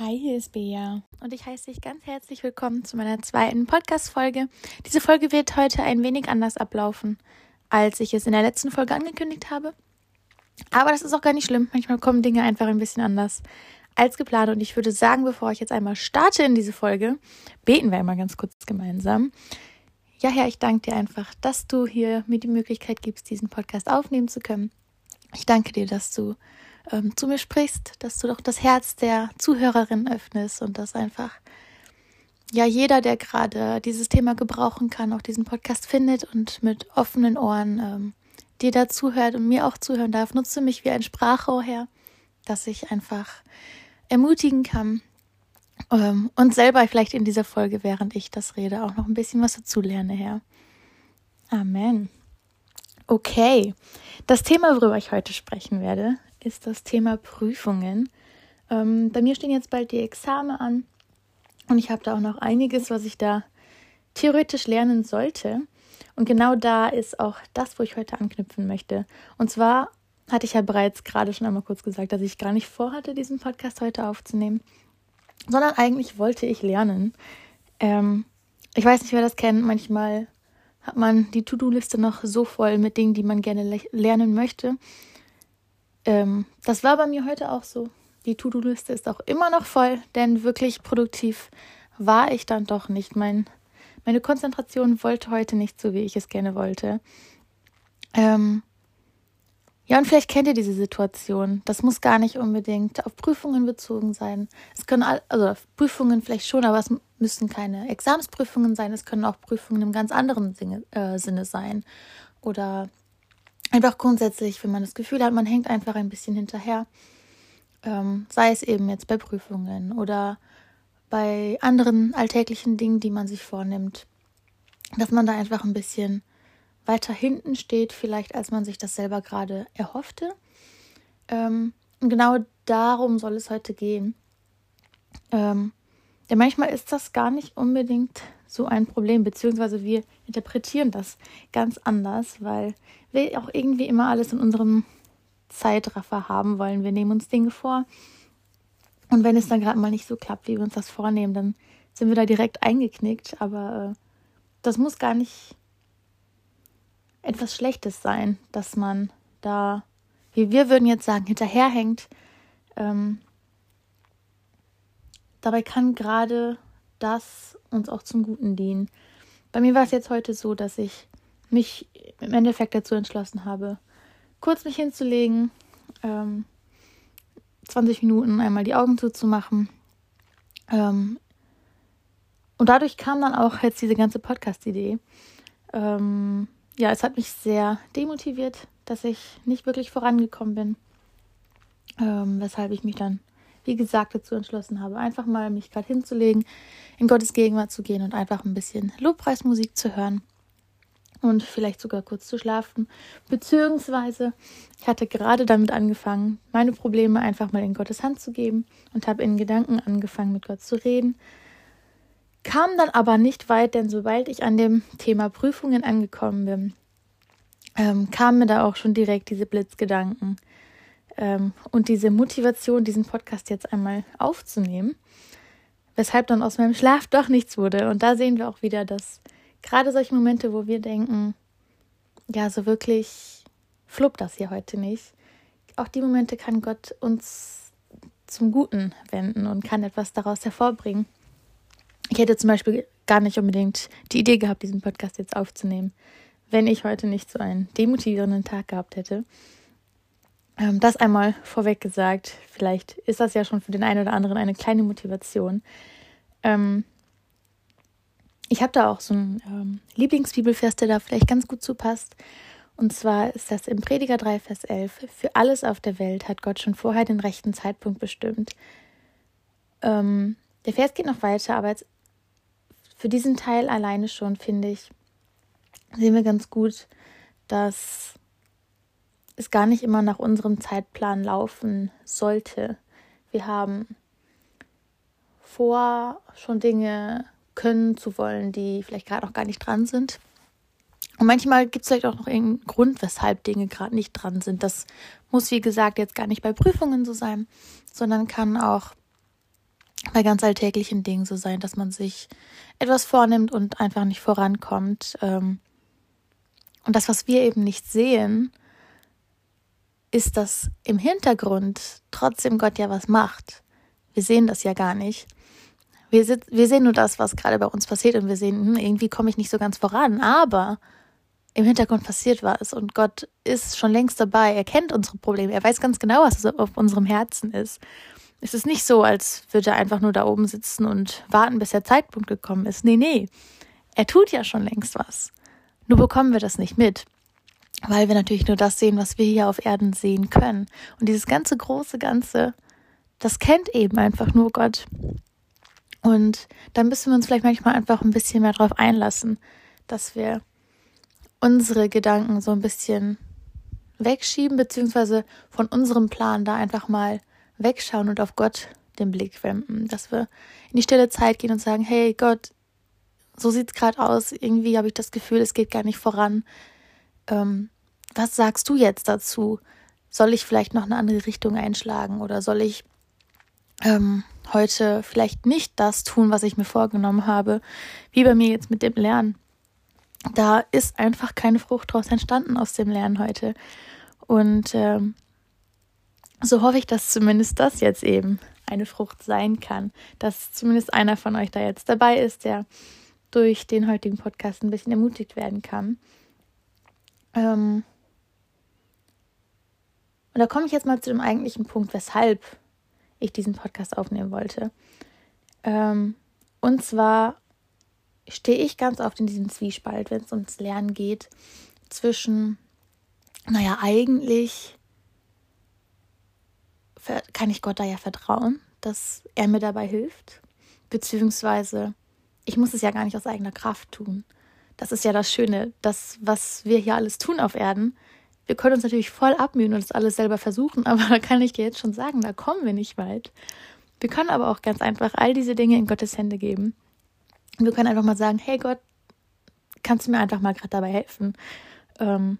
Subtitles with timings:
[0.00, 4.48] Hi, hier ist Bea und ich heiße dich ganz herzlich willkommen zu meiner zweiten Podcast-Folge.
[4.84, 7.16] Diese Folge wird heute ein wenig anders ablaufen,
[7.68, 9.72] als ich es in der letzten Folge angekündigt habe.
[10.72, 11.68] Aber das ist auch gar nicht schlimm.
[11.72, 13.40] Manchmal kommen Dinge einfach ein bisschen anders
[13.94, 14.50] als geplant.
[14.50, 17.16] Und ich würde sagen, bevor ich jetzt einmal starte in diese Folge,
[17.64, 19.30] beten wir einmal ganz kurz gemeinsam.
[20.18, 23.88] Ja, Herr, ich danke dir einfach, dass du hier mir die Möglichkeit gibst, diesen Podcast
[23.88, 24.72] aufnehmen zu können.
[25.34, 26.34] Ich danke dir, dass du
[26.90, 31.30] ähm, zu mir sprichst, dass du doch das Herz der Zuhörerin öffnest und dass einfach
[32.52, 37.36] ja jeder, der gerade dieses Thema gebrauchen kann, auch diesen Podcast findet und mit offenen
[37.36, 38.12] Ohren ähm,
[38.60, 40.34] dir dazuhört und mir auch zuhören darf.
[40.34, 41.88] Nutze mich wie ein Sprachrohr her,
[42.44, 43.28] dass ich einfach
[44.08, 45.02] ermutigen kann
[45.90, 49.42] ähm, und selber vielleicht in dieser Folge, während ich das rede, auch noch ein bisschen
[49.42, 50.40] was dazu lerne, Herr.
[51.50, 52.08] Amen.
[53.06, 53.74] Okay,
[54.26, 58.08] das Thema, worüber ich heute sprechen werde, ist das Thema Prüfungen.
[58.70, 60.84] Ähm, bei mir stehen jetzt bald die Examen an
[61.68, 63.44] und ich habe da auch noch einiges, was ich da
[64.14, 65.60] theoretisch lernen sollte.
[66.16, 69.06] Und genau da ist auch das, wo ich heute anknüpfen möchte.
[69.38, 69.90] Und zwar
[70.30, 73.38] hatte ich ja bereits gerade schon einmal kurz gesagt, dass ich gar nicht vorhatte, diesen
[73.38, 74.60] Podcast heute aufzunehmen,
[75.48, 77.14] sondern eigentlich wollte ich lernen.
[77.80, 78.24] Ähm,
[78.74, 79.62] ich weiß nicht, wer das kennt.
[79.62, 80.26] Manchmal
[80.82, 84.76] hat man die To-Do-Liste noch so voll mit Dingen, die man gerne le lernen möchte.
[86.04, 87.88] Ähm, das war bei mir heute auch so.
[88.26, 91.50] Die To-Do-Liste ist auch immer noch voll, denn wirklich produktiv
[91.98, 93.16] war ich dann doch nicht.
[93.16, 93.46] Mein,
[94.04, 97.00] meine Konzentration wollte heute nicht so, wie ich es gerne wollte.
[98.14, 98.62] Ähm,
[99.86, 101.60] ja, und vielleicht kennt ihr diese Situation.
[101.66, 104.48] Das muss gar nicht unbedingt auf Prüfungen bezogen sein.
[104.76, 108.94] Es können, also auf Prüfungen vielleicht schon, aber es müssen keine Examsprüfungen sein.
[108.94, 111.84] Es können auch Prüfungen im ganz anderen Sinne, äh, Sinne sein.
[112.40, 112.88] Oder
[113.74, 116.86] einfach grundsätzlich, wenn man das Gefühl hat, man hängt einfach ein bisschen hinterher,
[117.82, 120.38] ähm, sei es eben jetzt bei Prüfungen oder
[121.10, 124.06] bei anderen alltäglichen Dingen, die man sich vornimmt,
[124.96, 126.22] dass man da einfach ein bisschen
[126.86, 130.32] weiter hinten steht, vielleicht als man sich das selber gerade erhoffte.
[131.26, 134.14] Ähm, und genau darum soll es heute gehen.
[135.32, 135.72] Ähm,
[136.30, 138.22] denn manchmal ist das gar nicht unbedingt
[138.54, 141.18] so ein Problem, beziehungsweise wir interpretieren das
[141.52, 142.74] ganz anders, weil
[143.12, 144.84] wir auch irgendwie immer alles in unserem
[145.48, 146.84] Zeitraffer haben wollen.
[146.84, 147.84] Wir nehmen uns Dinge vor
[149.10, 151.54] und wenn es dann gerade mal nicht so klappt, wie wir uns das vornehmen, dann
[151.92, 153.40] sind wir da direkt eingeknickt.
[153.40, 153.98] Aber äh,
[154.62, 155.54] das muss gar nicht
[157.22, 159.84] etwas Schlechtes sein, dass man da,
[160.32, 162.08] wie wir würden jetzt sagen, hinterherhängt.
[162.76, 163.20] Ähm,
[165.40, 166.58] dabei kann gerade
[166.98, 168.88] das uns auch zum Guten dienen.
[169.52, 171.06] Bei mir war es jetzt heute so, dass ich
[171.50, 171.88] mich
[172.20, 173.78] im Endeffekt dazu entschlossen habe,
[174.40, 175.50] kurz mich hinzulegen,
[176.02, 176.44] ähm,
[177.68, 179.68] 20 Minuten einmal die Augen zuzumachen.
[180.70, 181.18] Ähm,
[182.58, 184.98] und dadurch kam dann auch jetzt diese ganze Podcast-Idee.
[185.72, 186.48] Ähm,
[186.78, 190.76] ja, es hat mich sehr demotiviert, dass ich nicht wirklich vorangekommen bin.
[192.00, 193.20] Ähm, weshalb ich mich dann
[193.64, 196.44] wie gesagt, dazu entschlossen habe, einfach mal mich gerade hinzulegen,
[196.98, 200.22] in Gottes Gegenwart zu gehen und einfach ein bisschen Lobpreismusik zu hören
[201.24, 202.88] und vielleicht sogar kurz zu schlafen.
[203.28, 204.32] Beziehungsweise
[204.80, 209.06] ich hatte gerade damit angefangen, meine Probleme einfach mal in Gottes Hand zu geben und
[209.06, 211.16] habe in Gedanken angefangen, mit Gott zu reden.
[212.42, 216.74] Kam dann aber nicht weit, denn sobald ich an dem Thema Prüfungen angekommen bin,
[217.76, 220.36] ähm, kamen mir da auch schon direkt diese Blitzgedanken
[221.16, 224.96] ähm, und diese Motivation, diesen Podcast jetzt einmal aufzunehmen,
[225.96, 227.88] weshalb dann aus meinem Schlaf doch nichts wurde.
[227.90, 229.20] Und da sehen wir auch wieder, dass
[229.62, 231.34] gerade solche Momente, wo wir denken,
[232.28, 233.44] ja, so wirklich
[233.86, 235.12] fluppt das hier heute nicht,
[235.76, 237.72] auch die Momente kann Gott uns
[238.26, 241.06] zum Guten wenden und kann etwas daraus hervorbringen.
[242.10, 245.92] Ich hätte zum Beispiel gar nicht unbedingt die Idee gehabt, diesen Podcast jetzt aufzunehmen,
[246.50, 249.24] wenn ich heute nicht so einen demotivierenden Tag gehabt hätte.
[250.56, 252.36] Ähm, das einmal vorweg gesagt.
[252.50, 255.62] Vielleicht ist das ja schon für den einen oder anderen eine kleine Motivation.
[256.42, 256.84] Ähm,
[258.48, 262.14] ich habe da auch so einen ähm, Lieblingsbibelvers, der da vielleicht ganz gut zupasst.
[262.76, 265.06] Und zwar ist das im Prediger 3, Vers 11.
[265.14, 268.50] Für alles auf der Welt hat Gott schon vorher den rechten Zeitpunkt bestimmt.
[269.82, 270.36] Ähm,
[270.66, 271.86] der Vers geht noch weiter, aber jetzt
[272.96, 274.90] für diesen Teil alleine schon, finde ich,
[275.96, 276.88] sehen wir ganz gut,
[277.48, 278.14] dass
[279.36, 282.76] es gar nicht immer nach unserem Zeitplan laufen sollte.
[283.30, 283.96] Wir haben
[285.40, 290.18] vor, schon Dinge können zu wollen, die vielleicht gerade noch gar nicht dran sind.
[291.18, 294.62] Und manchmal gibt es vielleicht auch noch irgendeinen Grund, weshalb Dinge gerade nicht dran sind.
[294.62, 294.86] Das
[295.30, 297.46] muss, wie gesagt, jetzt gar nicht bei Prüfungen so sein,
[297.92, 298.94] sondern kann auch
[300.12, 302.28] bei ganz alltäglichen Dingen so sein, dass man sich
[302.78, 305.16] etwas vornimmt und einfach nicht vorankommt.
[305.22, 305.60] Ähm,
[306.84, 308.52] und das, was wir eben nicht sehen,
[310.14, 311.80] ist, dass im Hintergrund
[312.12, 313.62] trotzdem Gott ja was macht.
[314.12, 315.26] Wir sehen das ja gar nicht.
[316.10, 319.08] Wir, wir sehen nur das, was gerade bei uns passiert und wir sehen, hm, irgendwie
[319.08, 320.20] komme ich nicht so ganz voran.
[320.20, 320.78] Aber
[321.54, 324.54] im Hintergrund passiert was und Gott ist schon längst dabei.
[324.54, 325.52] Er kennt unsere Probleme.
[325.52, 327.80] Er weiß ganz genau, was auf unserem Herzen ist.
[328.40, 331.70] Es ist nicht so, als würde er einfach nur da oben sitzen und warten, bis
[331.70, 332.84] der Zeitpunkt gekommen ist.
[332.84, 333.28] Nee, nee.
[333.96, 335.32] Er tut ja schon längst was.
[335.88, 337.04] Nur bekommen wir das nicht mit,
[337.88, 340.66] weil wir natürlich nur das sehen, was wir hier auf Erden sehen können.
[341.00, 342.54] Und dieses ganze große Ganze,
[343.18, 344.86] das kennt eben einfach nur Gott.
[346.02, 349.38] Und da müssen wir uns vielleicht manchmal einfach ein bisschen mehr drauf einlassen,
[349.86, 350.42] dass wir
[351.40, 353.18] unsere Gedanken so ein bisschen
[353.98, 357.20] wegschieben, beziehungsweise von unserem Plan da einfach mal
[357.58, 360.28] wegschauen und auf Gott den Blick wenden, dass wir
[360.70, 362.50] in die stille Zeit gehen und sagen, hey Gott,
[363.36, 364.32] so sieht es gerade aus.
[364.32, 366.44] Irgendwie habe ich das Gefühl, es geht gar nicht voran.
[367.26, 367.70] Ähm,
[368.14, 369.60] was sagst du jetzt dazu?
[370.10, 372.84] Soll ich vielleicht noch eine andere Richtung einschlagen oder soll ich
[373.82, 374.22] ähm,
[374.52, 377.60] heute vielleicht nicht das tun, was ich mir vorgenommen habe,
[378.12, 379.36] wie bei mir jetzt mit dem Lernen?
[380.34, 383.54] Da ist einfach keine Frucht draus entstanden aus dem Lernen heute.
[384.26, 385.14] Und ähm,
[386.42, 391.16] so hoffe ich, dass zumindest das jetzt eben eine Frucht sein kann, dass zumindest einer
[391.16, 392.64] von euch da jetzt dabei ist, der
[393.30, 395.98] durch den heutigen Podcast ein bisschen ermutigt werden kann.
[397.34, 397.82] Ähm
[400.34, 402.42] und da komme ich jetzt mal zu dem eigentlichen Punkt, weshalb
[403.20, 404.70] ich diesen Podcast aufnehmen wollte.
[405.62, 406.16] Ähm
[406.60, 407.36] und zwar
[408.28, 411.28] stehe ich ganz oft in diesem Zwiespalt, wenn es ums Lernen geht,
[411.90, 412.58] zwischen,
[413.46, 414.76] naja, eigentlich
[417.32, 420.40] kann ich Gott da ja vertrauen, dass er mir dabei hilft,
[420.90, 421.94] beziehungsweise
[422.46, 424.24] ich muss es ja gar nicht aus eigener Kraft tun.
[424.76, 427.96] Das ist ja das Schöne, das, was wir hier alles tun auf Erden.
[428.46, 431.52] Wir können uns natürlich voll abmühen und das alles selber versuchen, aber da kann ich
[431.52, 433.32] dir jetzt schon sagen, da kommen wir nicht weit.
[434.00, 436.74] Wir können aber auch ganz einfach all diese Dinge in Gottes Hände geben.
[437.58, 438.78] Wir können einfach mal sagen, hey Gott,
[439.82, 441.34] kannst du mir einfach mal gerade dabei helfen?
[442.00, 442.38] Ähm,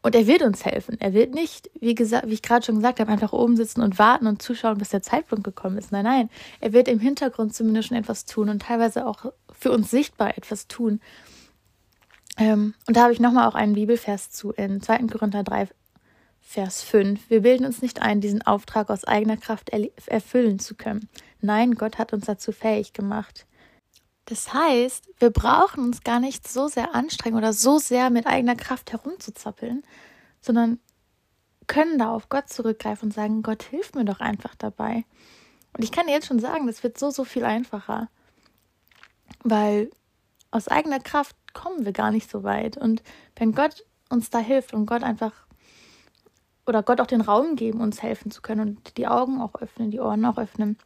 [0.00, 0.96] und er wird uns helfen.
[1.00, 3.98] Er wird nicht, wie gesagt, wie ich gerade schon gesagt habe, einfach oben sitzen und
[3.98, 5.90] warten und zuschauen, bis der Zeitpunkt gekommen ist.
[5.90, 6.30] Nein, nein.
[6.60, 10.68] Er wird im Hintergrund zumindest schon etwas tun und teilweise auch für uns sichtbar etwas
[10.68, 11.00] tun.
[12.38, 14.98] Ähm, und da habe ich nochmal auch einen Bibelvers zu in 2.
[15.08, 15.68] Korinther 3,
[16.40, 17.28] Vers 5.
[17.28, 19.70] Wir bilden uns nicht ein, diesen Auftrag aus eigener Kraft
[20.06, 21.08] erfüllen zu können.
[21.40, 23.44] Nein, Gott hat uns dazu fähig gemacht.
[24.26, 28.56] Das heißt, wir brauchen uns gar nicht so sehr anstrengen oder so sehr mit eigener
[28.56, 29.82] Kraft herumzuzappeln,
[30.40, 30.78] sondern
[31.66, 35.04] können da auf Gott zurückgreifen und sagen, Gott, hilf mir doch einfach dabei.
[35.76, 38.08] Und ich kann dir jetzt schon sagen, das wird so, so viel einfacher,
[39.44, 39.90] weil
[40.50, 42.76] aus eigener Kraft kommen wir gar nicht so weit.
[42.76, 43.02] Und
[43.34, 45.32] wenn Gott uns da hilft und Gott einfach
[46.66, 49.90] oder Gott auch den Raum geben, uns helfen zu können und die Augen auch öffnen,
[49.90, 50.78] die Ohren auch öffnen,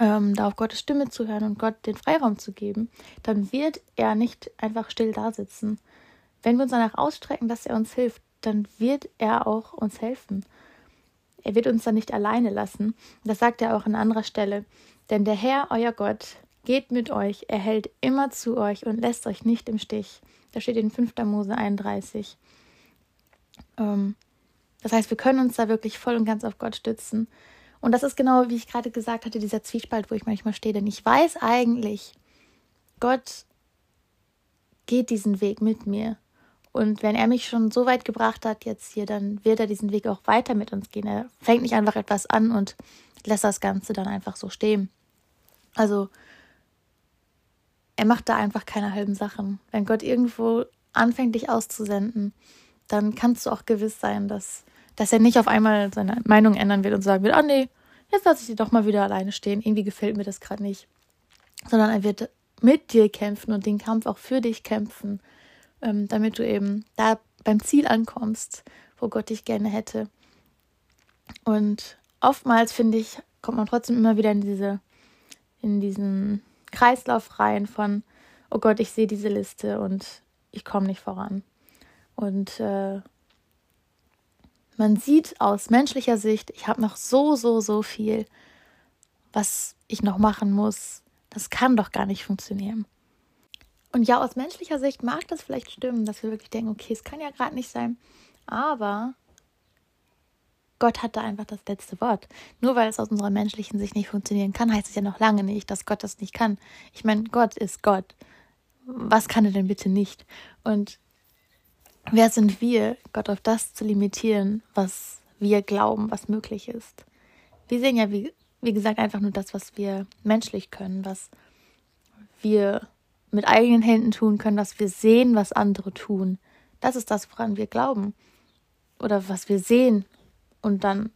[0.00, 2.90] ähm, da auf Gottes Stimme zu hören und Gott den Freiraum zu geben,
[3.22, 5.78] dann wird er nicht einfach still da sitzen.
[6.42, 10.44] Wenn wir uns danach ausstrecken, dass er uns hilft, dann wird er auch uns helfen.
[11.42, 12.94] Er wird uns dann nicht alleine lassen.
[13.24, 14.64] Das sagt er auch an anderer Stelle.
[15.10, 19.26] Denn der Herr, euer Gott, geht mit euch, er hält immer zu euch und lässt
[19.26, 20.20] euch nicht im Stich.
[20.52, 21.12] Da steht in 5.
[21.24, 22.36] Mose 31.
[23.78, 24.14] Ähm,
[24.82, 27.28] das heißt, wir können uns da wirklich voll und ganz auf Gott stützen.
[27.80, 30.72] Und das ist genau, wie ich gerade gesagt hatte, dieser Zwiespalt, wo ich manchmal stehe.
[30.72, 32.14] Denn ich weiß eigentlich,
[33.00, 33.44] Gott
[34.86, 36.16] geht diesen Weg mit mir.
[36.72, 39.92] Und wenn er mich schon so weit gebracht hat jetzt hier, dann wird er diesen
[39.92, 41.06] Weg auch weiter mit uns gehen.
[41.06, 42.74] Er fängt nicht einfach etwas an und
[43.24, 44.90] lässt das Ganze dann einfach so stehen.
[45.74, 46.08] Also
[47.96, 49.60] er macht da einfach keine halben Sachen.
[49.70, 52.32] Wenn Gott irgendwo anfängt, dich auszusenden,
[52.88, 54.64] dann kannst du auch gewiss sein, dass
[54.96, 57.68] dass er nicht auf einmal seine Meinung ändern wird und sagen wird, ah nee,
[58.12, 60.86] jetzt lasse ich sie doch mal wieder alleine stehen, irgendwie gefällt mir das gerade nicht.
[61.68, 65.20] Sondern er wird mit dir kämpfen und den Kampf auch für dich kämpfen,
[65.82, 68.64] ähm, damit du eben da beim Ziel ankommst,
[68.98, 70.08] wo Gott dich gerne hätte.
[71.44, 74.80] Und oftmals, finde ich, kommt man trotzdem immer wieder in diese,
[75.60, 76.42] in diesen
[76.74, 78.02] Kreislauf rein von,
[78.50, 81.42] oh Gott, ich sehe diese Liste und ich komme nicht voran.
[82.16, 83.00] Und äh,
[84.76, 88.26] man sieht aus menschlicher Sicht, ich habe noch so, so, so viel,
[89.32, 91.02] was ich noch machen muss.
[91.30, 92.86] Das kann doch gar nicht funktionieren.
[93.92, 97.04] Und ja, aus menschlicher Sicht mag das vielleicht stimmen, dass wir wirklich denken, okay, es
[97.04, 97.96] kann ja gerade nicht sein.
[98.46, 99.14] Aber
[100.78, 102.28] Gott hat da einfach das letzte Wort.
[102.60, 105.44] Nur weil es aus unserer menschlichen Sicht nicht funktionieren kann, heißt es ja noch lange
[105.44, 106.58] nicht, dass Gott das nicht kann.
[106.92, 108.14] Ich meine, Gott ist Gott.
[108.86, 110.26] Was kann er denn bitte nicht?
[110.62, 110.98] Und
[112.10, 117.04] wer sind wir, Gott auf das zu limitieren, was wir glauben, was möglich ist?
[117.68, 121.30] Wir sehen ja, wie, wie gesagt, einfach nur das, was wir menschlich können, was
[122.42, 122.88] wir
[123.30, 126.38] mit eigenen Händen tun können, was wir sehen, was andere tun.
[126.80, 128.14] Das ist das, woran wir glauben.
[129.00, 130.04] Oder was wir sehen,
[130.64, 131.10] und dann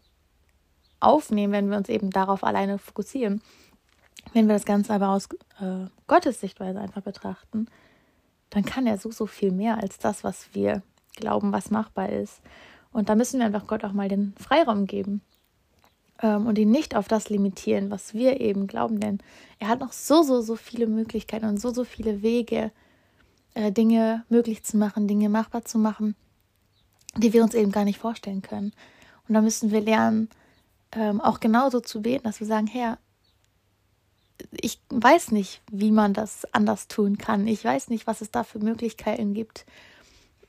[1.01, 3.41] aufnehmen, wenn wir uns eben darauf alleine fokussieren.
[4.33, 5.29] Wenn wir das Ganze aber aus
[5.61, 7.67] äh, Gottes Sichtweise einfach betrachten,
[8.51, 10.83] dann kann er so, so viel mehr als das, was wir
[11.17, 12.41] glauben, was machbar ist.
[12.93, 15.23] Und da müssen wir einfach Gott auch mal den Freiraum geben
[16.23, 19.19] ähm, und ihn nicht auf das limitieren, was wir eben glauben, denn
[19.59, 22.73] er hat noch so, so, so viele Möglichkeiten und so, so viele Wege,
[23.55, 26.17] äh, Dinge möglich zu machen, Dinge machbar zu machen,
[27.17, 28.73] die wir uns eben gar nicht vorstellen können.
[29.29, 30.29] Und da müssen wir lernen,
[30.93, 32.99] ähm, auch genauso zu beten, dass wir sagen, Herr,
[34.53, 37.47] ich weiß nicht, wie man das anders tun kann.
[37.47, 39.67] Ich weiß nicht, was es da für Möglichkeiten gibt,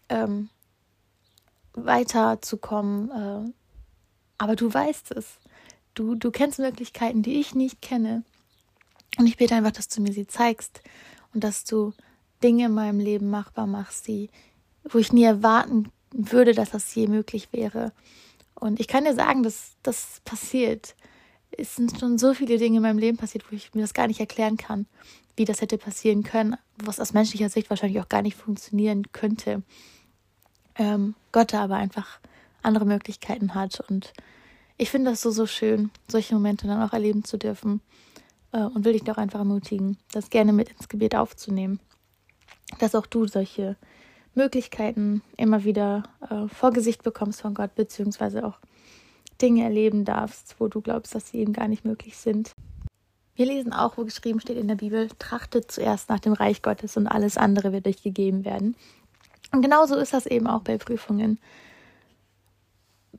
[0.10, 0.50] ähm,
[1.74, 3.10] weiterzukommen.
[3.10, 3.52] Äh,
[4.38, 5.40] aber du weißt es.
[5.94, 8.24] Du, du kennst Möglichkeiten, die ich nicht kenne.
[9.18, 10.82] Und ich bete einfach, dass du mir sie zeigst
[11.34, 11.94] und dass du
[12.44, 14.30] Dinge in meinem Leben machbar machst, die,
[14.84, 17.92] wo ich nie erwarten würde, dass das je möglich wäre.
[18.60, 20.96] Und ich kann dir sagen, dass das passiert.
[21.52, 24.08] Es sind schon so viele Dinge in meinem Leben passiert, wo ich mir das gar
[24.08, 24.86] nicht erklären kann,
[25.36, 29.64] wie das hätte passieren können, was aus menschlicher Sicht wahrscheinlich auch gar nicht funktionieren könnte.
[30.76, 32.20] Ähm, Gott aber einfach
[32.62, 33.80] andere Möglichkeiten hat.
[33.90, 34.14] Und
[34.78, 37.82] ich finde das so, so schön, solche Momente dann auch erleben zu dürfen.
[38.52, 41.80] Äh, und will dich doch einfach ermutigen, das gerne mit ins Gebet aufzunehmen.
[42.80, 43.78] Dass auch du solche
[44.36, 48.60] Möglichkeiten immer wieder äh, vor Gesicht bekommst von Gott, beziehungsweise auch
[49.42, 52.52] Dinge erleben darfst, wo du glaubst, dass sie eben gar nicht möglich sind.
[53.36, 56.98] Wir lesen auch, wo geschrieben steht in der Bibel, trachtet zuerst nach dem Reich Gottes
[56.98, 58.76] und alles andere wird euch gegeben werden.
[59.52, 61.40] Und genauso ist das eben auch bei Prüfungen,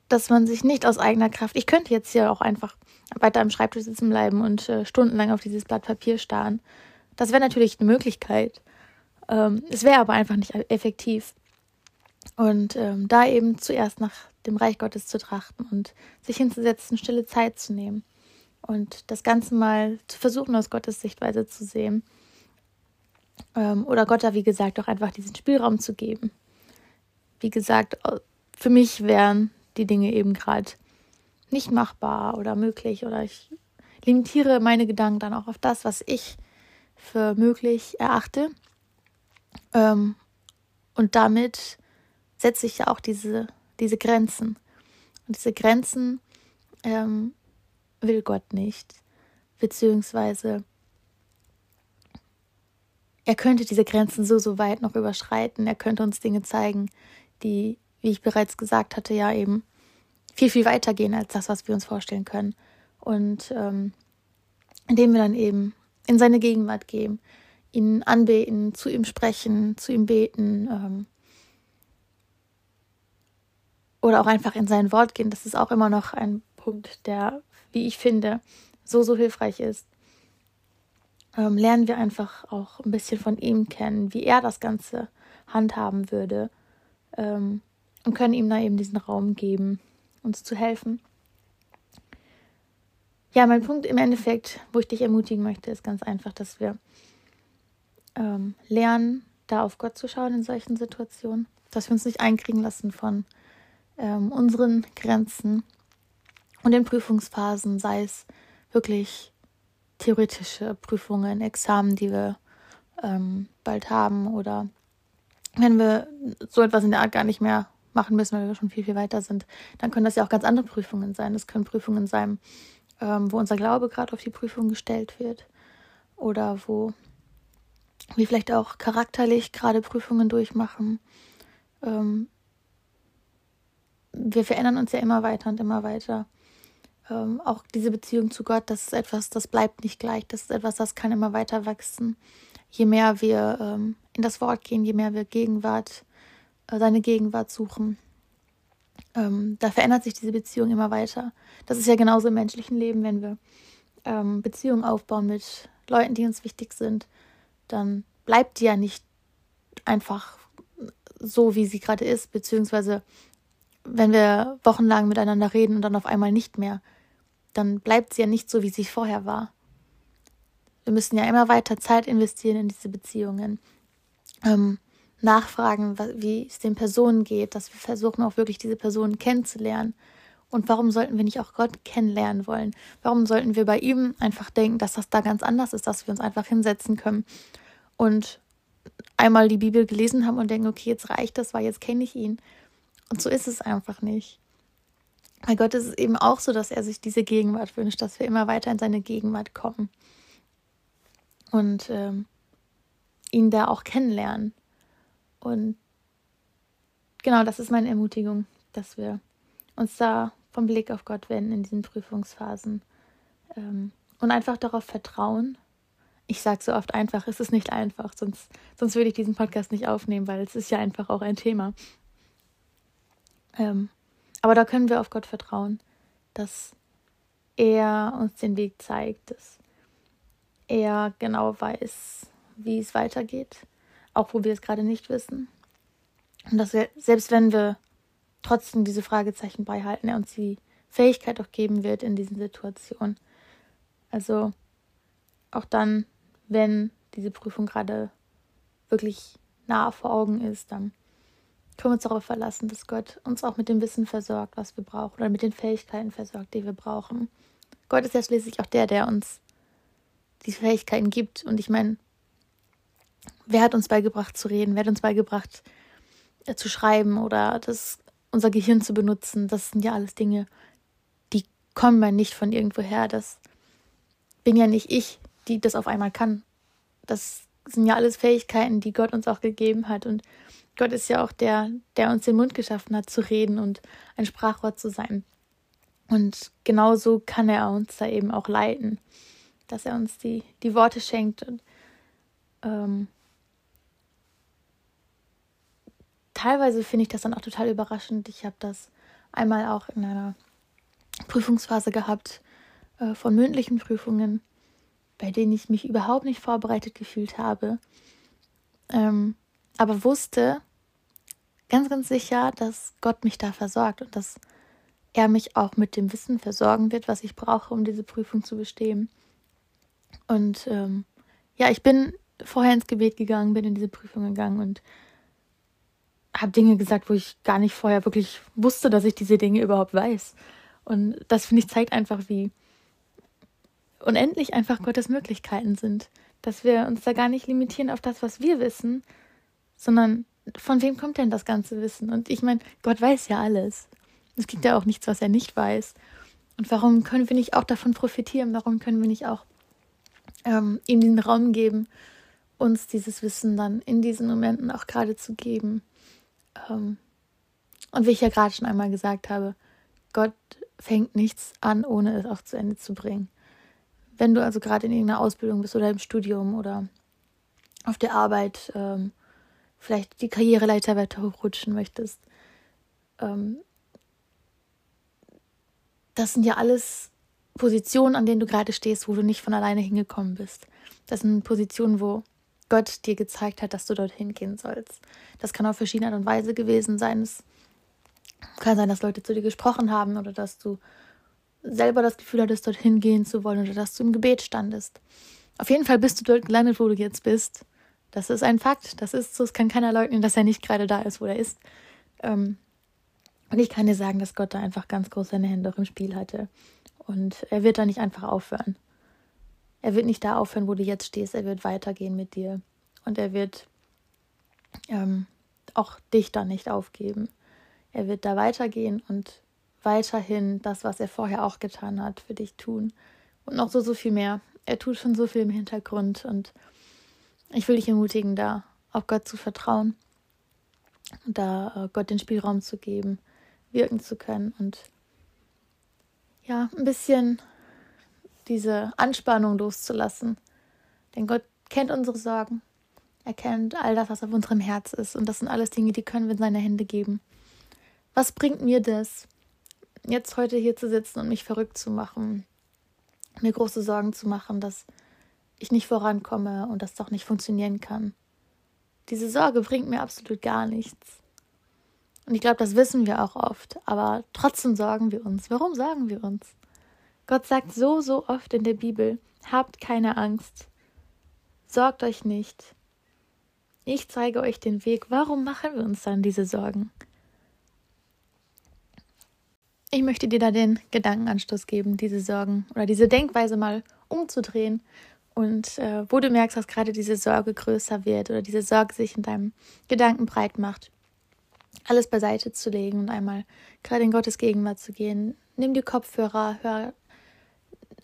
[0.09, 2.75] dass man sich nicht aus eigener Kraft, ich könnte jetzt hier auch einfach
[3.19, 6.61] weiter am Schreibtisch sitzen bleiben und äh, stundenlang auf dieses Blatt Papier starren.
[7.15, 8.61] Das wäre natürlich eine Möglichkeit.
[9.31, 11.33] Ähm, es wäre aber einfach nicht effektiv.
[12.35, 14.13] Und ähm, da eben zuerst nach
[14.45, 18.03] dem Reich Gottes zu trachten und sich hinzusetzen, stille Zeit zu nehmen
[18.61, 22.03] und das Ganze mal zu versuchen, aus Gottes Sichtweise zu sehen.
[23.55, 26.31] Ähm, oder Gott da, wie gesagt, auch einfach diesen Spielraum zu geben.
[27.39, 27.97] Wie gesagt,
[28.55, 30.71] für mich wären die Dinge eben gerade
[31.49, 33.49] nicht machbar oder möglich oder ich
[34.05, 36.37] limitiere meine Gedanken dann auch auf das, was ich
[36.95, 38.51] für möglich erachte
[39.73, 40.15] ähm,
[40.95, 41.77] und damit
[42.37, 43.47] setze ich ja auch diese,
[43.79, 44.57] diese Grenzen.
[45.27, 46.19] Und diese Grenzen
[46.83, 47.33] ähm,
[48.01, 48.95] will Gott nicht.
[49.59, 50.63] Beziehungsweise
[53.25, 55.67] er könnte diese Grenzen so, so weit noch überschreiten.
[55.67, 56.89] Er könnte uns Dinge zeigen,
[57.43, 59.63] die, wie ich bereits gesagt hatte, ja eben
[60.33, 62.55] viel, viel weiter gehen als das, was wir uns vorstellen können.
[62.99, 63.93] Und ähm,
[64.87, 65.73] indem wir dann eben
[66.07, 67.19] in seine Gegenwart gehen,
[67.71, 71.05] ihn anbeten, zu ihm sprechen, zu ihm beten ähm,
[74.01, 75.29] oder auch einfach in sein Wort gehen.
[75.29, 78.41] Das ist auch immer noch ein Punkt, der, wie ich finde,
[78.83, 79.85] so, so hilfreich ist.
[81.37, 85.07] Ähm, lernen wir einfach auch ein bisschen von ihm kennen, wie er das Ganze
[85.47, 86.49] handhaben würde
[87.17, 87.61] ähm,
[88.05, 89.79] und können ihm da eben diesen Raum geben,
[90.23, 90.99] uns zu helfen.
[93.33, 96.77] Ja, mein Punkt im Endeffekt, wo ich dich ermutigen möchte, ist ganz einfach, dass wir
[98.15, 102.61] ähm, lernen, da auf Gott zu schauen in solchen Situationen, dass wir uns nicht einkriegen
[102.61, 103.25] lassen von
[103.97, 105.63] ähm, unseren Grenzen
[106.63, 108.25] und in Prüfungsphasen, sei es
[108.71, 109.31] wirklich
[109.97, 112.37] theoretische Prüfungen, Examen, die wir
[113.03, 114.67] ähm, bald haben oder
[115.55, 116.07] wenn wir
[116.49, 118.95] so etwas in der Art gar nicht mehr machen müssen, weil wir schon viel, viel
[118.95, 119.45] weiter sind,
[119.79, 121.33] dann können das ja auch ganz andere Prüfungen sein.
[121.33, 122.39] Das können Prüfungen sein,
[123.01, 125.45] ähm, wo unser Glaube gerade auf die Prüfung gestellt wird
[126.15, 126.93] oder wo
[128.15, 130.99] wie vielleicht auch charakterlich gerade Prüfungen durchmachen.
[131.83, 132.27] Ähm,
[134.13, 136.25] wir verändern uns ja immer weiter und immer weiter.
[137.09, 140.27] Ähm, auch diese Beziehung zu Gott, das ist etwas, das bleibt nicht gleich.
[140.27, 142.17] Das ist etwas, das kann immer weiter wachsen.
[142.69, 146.05] Je mehr wir ähm, in das Wort gehen, je mehr wir Gegenwart,
[146.67, 147.97] äh, seine Gegenwart suchen,
[149.15, 151.33] ähm, da verändert sich diese Beziehung immer weiter.
[151.65, 153.37] Das ist ja genauso im menschlichen Leben, wenn wir
[154.05, 157.07] ähm, Beziehungen aufbauen mit Leuten, die uns wichtig sind
[157.71, 159.03] dann bleibt die ja nicht
[159.85, 160.37] einfach
[161.19, 163.03] so, wie sie gerade ist, beziehungsweise
[163.83, 166.81] wenn wir wochenlang miteinander reden und dann auf einmal nicht mehr,
[167.53, 169.51] dann bleibt sie ja nicht so, wie sie vorher war.
[170.85, 173.59] Wir müssen ja immer weiter Zeit investieren in diese Beziehungen.
[174.43, 174.79] Ähm,
[175.21, 179.93] nachfragen, wie es den Personen geht, dass wir versuchen auch wirklich diese Personen kennenzulernen.
[180.49, 182.75] Und warum sollten wir nicht auch Gott kennenlernen wollen?
[183.03, 186.11] Warum sollten wir bei ihm einfach denken, dass das da ganz anders ist, dass wir
[186.11, 187.25] uns einfach hinsetzen können
[188.01, 188.39] und
[189.15, 192.15] einmal die Bibel gelesen haben und denken, okay, jetzt reicht das, weil jetzt kenne ich
[192.15, 192.39] ihn.
[193.11, 194.39] Und so ist es einfach nicht.
[195.45, 198.25] Bei Gott ist es eben auch so, dass er sich diese Gegenwart wünscht, dass wir
[198.25, 199.87] immer weiter in seine Gegenwart kommen
[201.51, 202.25] und ähm,
[203.29, 204.55] ihn da auch kennenlernen.
[205.39, 205.75] Und
[207.21, 209.19] genau, das ist meine Ermutigung, dass wir
[209.75, 212.81] uns da vom Blick auf Gott wenden in diesen Prüfungsphasen
[213.55, 215.55] ähm, und einfach darauf vertrauen.
[216.31, 219.71] Ich sage so oft einfach, es ist nicht einfach, sonst, sonst würde ich diesen Podcast
[219.71, 221.73] nicht aufnehmen, weil es ist ja einfach auch ein Thema.
[223.57, 223.89] Ähm,
[224.41, 225.79] aber da können wir auf Gott vertrauen,
[226.33, 226.75] dass
[227.57, 229.59] er uns den Weg zeigt, dass
[230.67, 233.57] er genau weiß, wie es weitergeht
[234.13, 235.47] auch wo wir es gerade nicht wissen.
[236.51, 237.77] Und dass wir, selbst wenn wir
[238.41, 240.57] trotzdem diese Fragezeichen beibehalten, er uns die
[240.89, 243.17] Fähigkeit auch geben wird in diesen Situationen.
[244.09, 244.51] Also
[245.51, 246.05] auch dann,
[246.51, 248.09] wenn diese Prüfung gerade
[248.89, 250.91] wirklich nah vor Augen ist, dann
[251.77, 254.83] können wir uns darauf verlassen, dass Gott uns auch mit dem Wissen versorgt, was wir
[254.83, 257.29] brauchen, oder mit den Fähigkeiten versorgt, die wir brauchen.
[257.89, 259.39] Gott ist ja schließlich auch der, der uns
[260.45, 261.43] die Fähigkeiten gibt.
[261.43, 261.97] Und ich meine,
[263.45, 264.75] wer hat uns beigebracht zu reden?
[264.75, 265.63] Wer hat uns beigebracht
[266.45, 267.99] äh, zu schreiben oder das,
[268.31, 269.47] unser Gehirn zu benutzen?
[269.47, 270.47] Das sind ja alles Dinge,
[271.31, 273.07] die kommen ja nicht von irgendwoher.
[273.07, 273.39] Das
[274.43, 276.43] bin ja nicht ich, die das auf einmal kann.
[277.05, 280.05] Das sind ja alles Fähigkeiten, die Gott uns auch gegeben hat.
[280.05, 280.23] Und
[280.77, 283.81] Gott ist ja auch der, der uns den Mund geschaffen hat, zu reden und
[284.17, 285.23] ein Sprachwort zu sein.
[286.07, 288.99] Und genauso kann er uns da eben auch leiten,
[289.67, 291.61] dass er uns die, die Worte schenkt und
[292.63, 293.07] ähm,
[296.33, 298.29] teilweise finde ich das dann auch total überraschend.
[298.29, 298.89] Ich habe das
[299.31, 300.35] einmal auch in einer
[301.27, 302.41] Prüfungsphase gehabt
[302.99, 304.41] äh, von mündlichen Prüfungen,
[305.21, 307.77] bei denen ich mich überhaupt nicht vorbereitet gefühlt habe,
[308.89, 309.35] ähm,
[309.77, 310.61] aber wusste
[311.69, 314.35] ganz, ganz sicher, dass Gott mich da versorgt und dass
[315.13, 318.57] er mich auch mit dem Wissen versorgen wird, was ich brauche, um diese Prüfung zu
[318.57, 319.09] bestehen.
[320.27, 321.05] Und ähm,
[321.55, 324.81] ja, ich bin vorher ins Gebet gegangen, bin in diese Prüfung gegangen und
[326.35, 329.93] habe Dinge gesagt, wo ich gar nicht vorher wirklich wusste, dass ich diese Dinge überhaupt
[329.93, 330.33] weiß.
[330.83, 332.51] Und das finde ich zeigt einfach, wie
[334.03, 336.09] unendlich einfach Gottes Möglichkeiten sind.
[336.41, 339.03] Dass wir uns da gar nicht limitieren auf das, was wir wissen,
[339.77, 340.25] sondern
[340.57, 342.11] von wem kommt denn das ganze Wissen?
[342.11, 343.87] Und ich meine, Gott weiß ja alles.
[344.37, 345.93] Es gibt ja auch nichts, was er nicht weiß.
[346.57, 348.53] Und warum können wir nicht auch davon profitieren?
[348.53, 349.45] Warum können wir nicht auch
[350.45, 351.87] ähm, ihm den Raum geben
[352.61, 355.81] uns dieses Wissen dann in diesen Momenten auch gerade zu geben.
[356.69, 356.97] Ähm,
[357.91, 359.55] und wie ich ja gerade schon einmal gesagt habe,
[360.13, 360.33] Gott
[360.79, 363.29] fängt nichts an, ohne es auch zu Ende zu bringen.
[364.17, 366.87] Wenn du also gerade in irgendeiner Ausbildung bist oder im Studium oder
[367.85, 369.11] auf der Arbeit ähm,
[369.79, 372.19] vielleicht die Karriereleiter weiter hochrutschen möchtest,
[373.19, 373.57] ähm,
[376.15, 377.09] das sind ja alles
[377.57, 380.67] Positionen, an denen du gerade stehst, wo du nicht von alleine hingekommen bist.
[381.07, 382.23] Das sind Positionen, wo
[382.69, 385.01] Gott dir gezeigt hat, dass du dorthin gehen sollst.
[385.39, 387.21] Das kann auf verschiedene Art und Weise gewesen sein.
[387.21, 387.43] Es
[388.59, 390.79] kann sein, dass Leute zu dir gesprochen haben oder dass du
[391.63, 394.99] selber das Gefühl hattest, dorthin gehen zu wollen oder dass du im Gebet standest.
[395.57, 397.65] Auf jeden Fall bist du dort gelandet, wo du jetzt bist.
[398.09, 399.01] Das ist ein Fakt.
[399.01, 399.43] Das ist so.
[399.43, 401.59] Es kann keiner leugnen, dass er nicht gerade da ist, wo er ist.
[402.23, 402.57] Ähm,
[403.49, 405.85] und ich kann dir sagen, dass Gott da einfach ganz groß seine Hände auch im
[405.85, 406.47] Spiel hatte.
[406.97, 408.75] Und er wird da nicht einfach aufhören.
[409.81, 411.35] Er wird nicht da aufhören, wo du jetzt stehst.
[411.35, 412.61] Er wird weitergehen mit dir.
[413.05, 413.67] Und er wird
[414.87, 415.25] ähm,
[415.73, 417.29] auch dich da nicht aufgeben.
[417.93, 419.41] Er wird da weitergehen und
[419.83, 422.93] weiterhin das, was er vorher auch getan hat, für dich tun.
[423.45, 424.41] Und noch so, so viel mehr.
[424.65, 426.25] Er tut schon so viel im Hintergrund.
[426.25, 426.53] Und
[427.49, 429.95] ich will dich ermutigen, da auf Gott zu vertrauen.
[431.25, 433.19] Und da äh, Gott den Spielraum zu geben,
[433.71, 434.77] wirken zu können und
[436.43, 437.41] ja, ein bisschen
[438.47, 440.37] diese Anspannung loszulassen.
[441.15, 442.61] Denn Gott kennt unsere Sorgen.
[443.23, 445.15] Er kennt all das, was auf unserem Herz ist.
[445.15, 447.21] Und das sind alles Dinge, die können wir in seine Hände geben.
[448.13, 449.27] Was bringt mir das,
[450.07, 452.45] jetzt heute hier zu sitzen und mich verrückt zu machen,
[453.41, 454.85] mir große Sorgen zu machen, dass
[455.59, 458.13] ich nicht vorankomme und das doch nicht funktionieren kann?
[459.09, 461.21] Diese Sorge bringt mir absolut gar nichts.
[462.25, 463.79] Und ich glaube, das wissen wir auch oft.
[463.85, 465.49] Aber trotzdem sorgen wir uns.
[465.49, 466.47] Warum sorgen wir uns?
[467.27, 469.19] Gott sagt so, so oft in der Bibel,
[469.51, 470.67] habt keine Angst.
[471.67, 472.75] Sorgt euch nicht.
[473.85, 475.09] Ich zeige euch den Weg.
[475.09, 476.91] Warum machen wir uns dann diese Sorgen?
[479.93, 484.79] Ich möchte dir da den Gedankenanstoß geben, diese Sorgen oder diese Denkweise mal umzudrehen
[485.33, 489.17] und äh, wo du merkst, dass gerade diese Sorge größer wird oder diese Sorge sich
[489.17, 489.51] in deinem
[489.89, 490.91] Gedanken breit macht,
[491.83, 493.43] alles beiseite zu legen und einmal
[493.83, 495.35] gerade in Gottes Gegenwart zu gehen.
[495.57, 496.93] Nimm die Kopfhörer, hör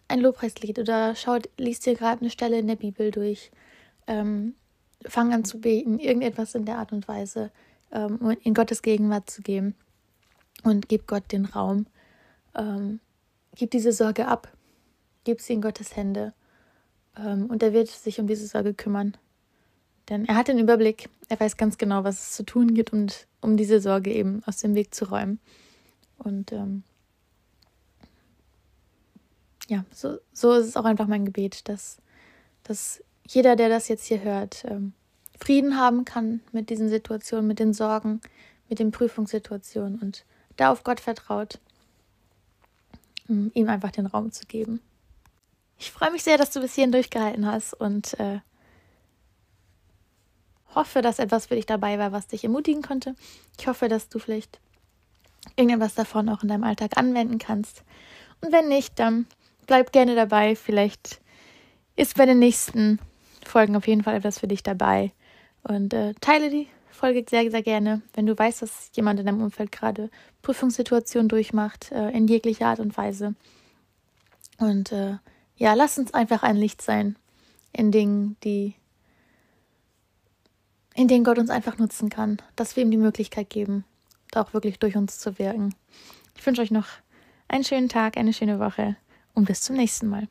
[0.09, 3.49] ein Lobpreislied oder schau, liest dir gerade eine Stelle in der Bibel durch.
[4.07, 4.55] Ähm,
[5.05, 7.49] fang an zu beten, irgendetwas in der Art und Weise,
[7.93, 9.73] ähm, in Gottes Gegenwart zu gehen
[10.63, 11.87] und gib Gott den Raum.
[12.55, 12.99] Ähm,
[13.55, 14.51] gib diese Sorge ab,
[15.23, 16.33] gib sie in Gottes Hände
[17.17, 19.15] ähm, und er wird sich um diese Sorge kümmern.
[20.09, 23.07] Denn er hat den Überblick, er weiß ganz genau, was es zu tun gibt, um,
[23.41, 25.39] um diese Sorge eben aus dem Weg zu räumen.
[26.17, 26.83] Und ähm,
[29.67, 31.97] ja, so, so ist es auch einfach mein Gebet, dass,
[32.63, 34.93] dass jeder, der das jetzt hier hört, ähm,
[35.39, 38.21] Frieden haben kann mit diesen Situationen, mit den Sorgen,
[38.69, 40.25] mit den Prüfungssituationen und
[40.57, 41.59] da auf Gott vertraut,
[43.27, 44.81] ihm einfach den Raum zu geben.
[45.79, 48.39] Ich freue mich sehr, dass du bis hierhin durchgehalten hast und äh,
[50.73, 53.15] hoffe, dass etwas für dich dabei war, was dich ermutigen konnte.
[53.59, 54.59] Ich hoffe, dass du vielleicht
[55.55, 57.83] irgendetwas davon auch in deinem Alltag anwenden kannst.
[58.41, 59.27] Und wenn nicht, dann
[59.65, 60.55] bleib gerne dabei.
[60.55, 61.21] Vielleicht
[61.95, 62.99] ist bei den nächsten
[63.45, 65.11] Folgen auf jeden Fall etwas für dich dabei.
[65.63, 66.67] Und äh, teile die
[66.97, 70.09] Folge sehr, sehr gerne, wenn du weißt, dass jemand in deinem Umfeld gerade
[70.41, 73.35] Prüfungssituationen durchmacht, äh, in jeglicher Art und Weise.
[74.57, 75.17] Und äh,
[75.55, 77.15] ja, lass uns einfach ein Licht sein
[77.71, 78.73] in Dingen, die
[80.95, 83.85] in denen Gott uns einfach nutzen kann, dass wir ihm die Möglichkeit geben,
[84.31, 85.75] da auch wirklich durch uns zu wirken.
[86.35, 86.87] Ich wünsche euch noch
[87.47, 88.95] einen schönen Tag, eine schöne Woche
[89.35, 90.27] und bis zum nächsten Mal.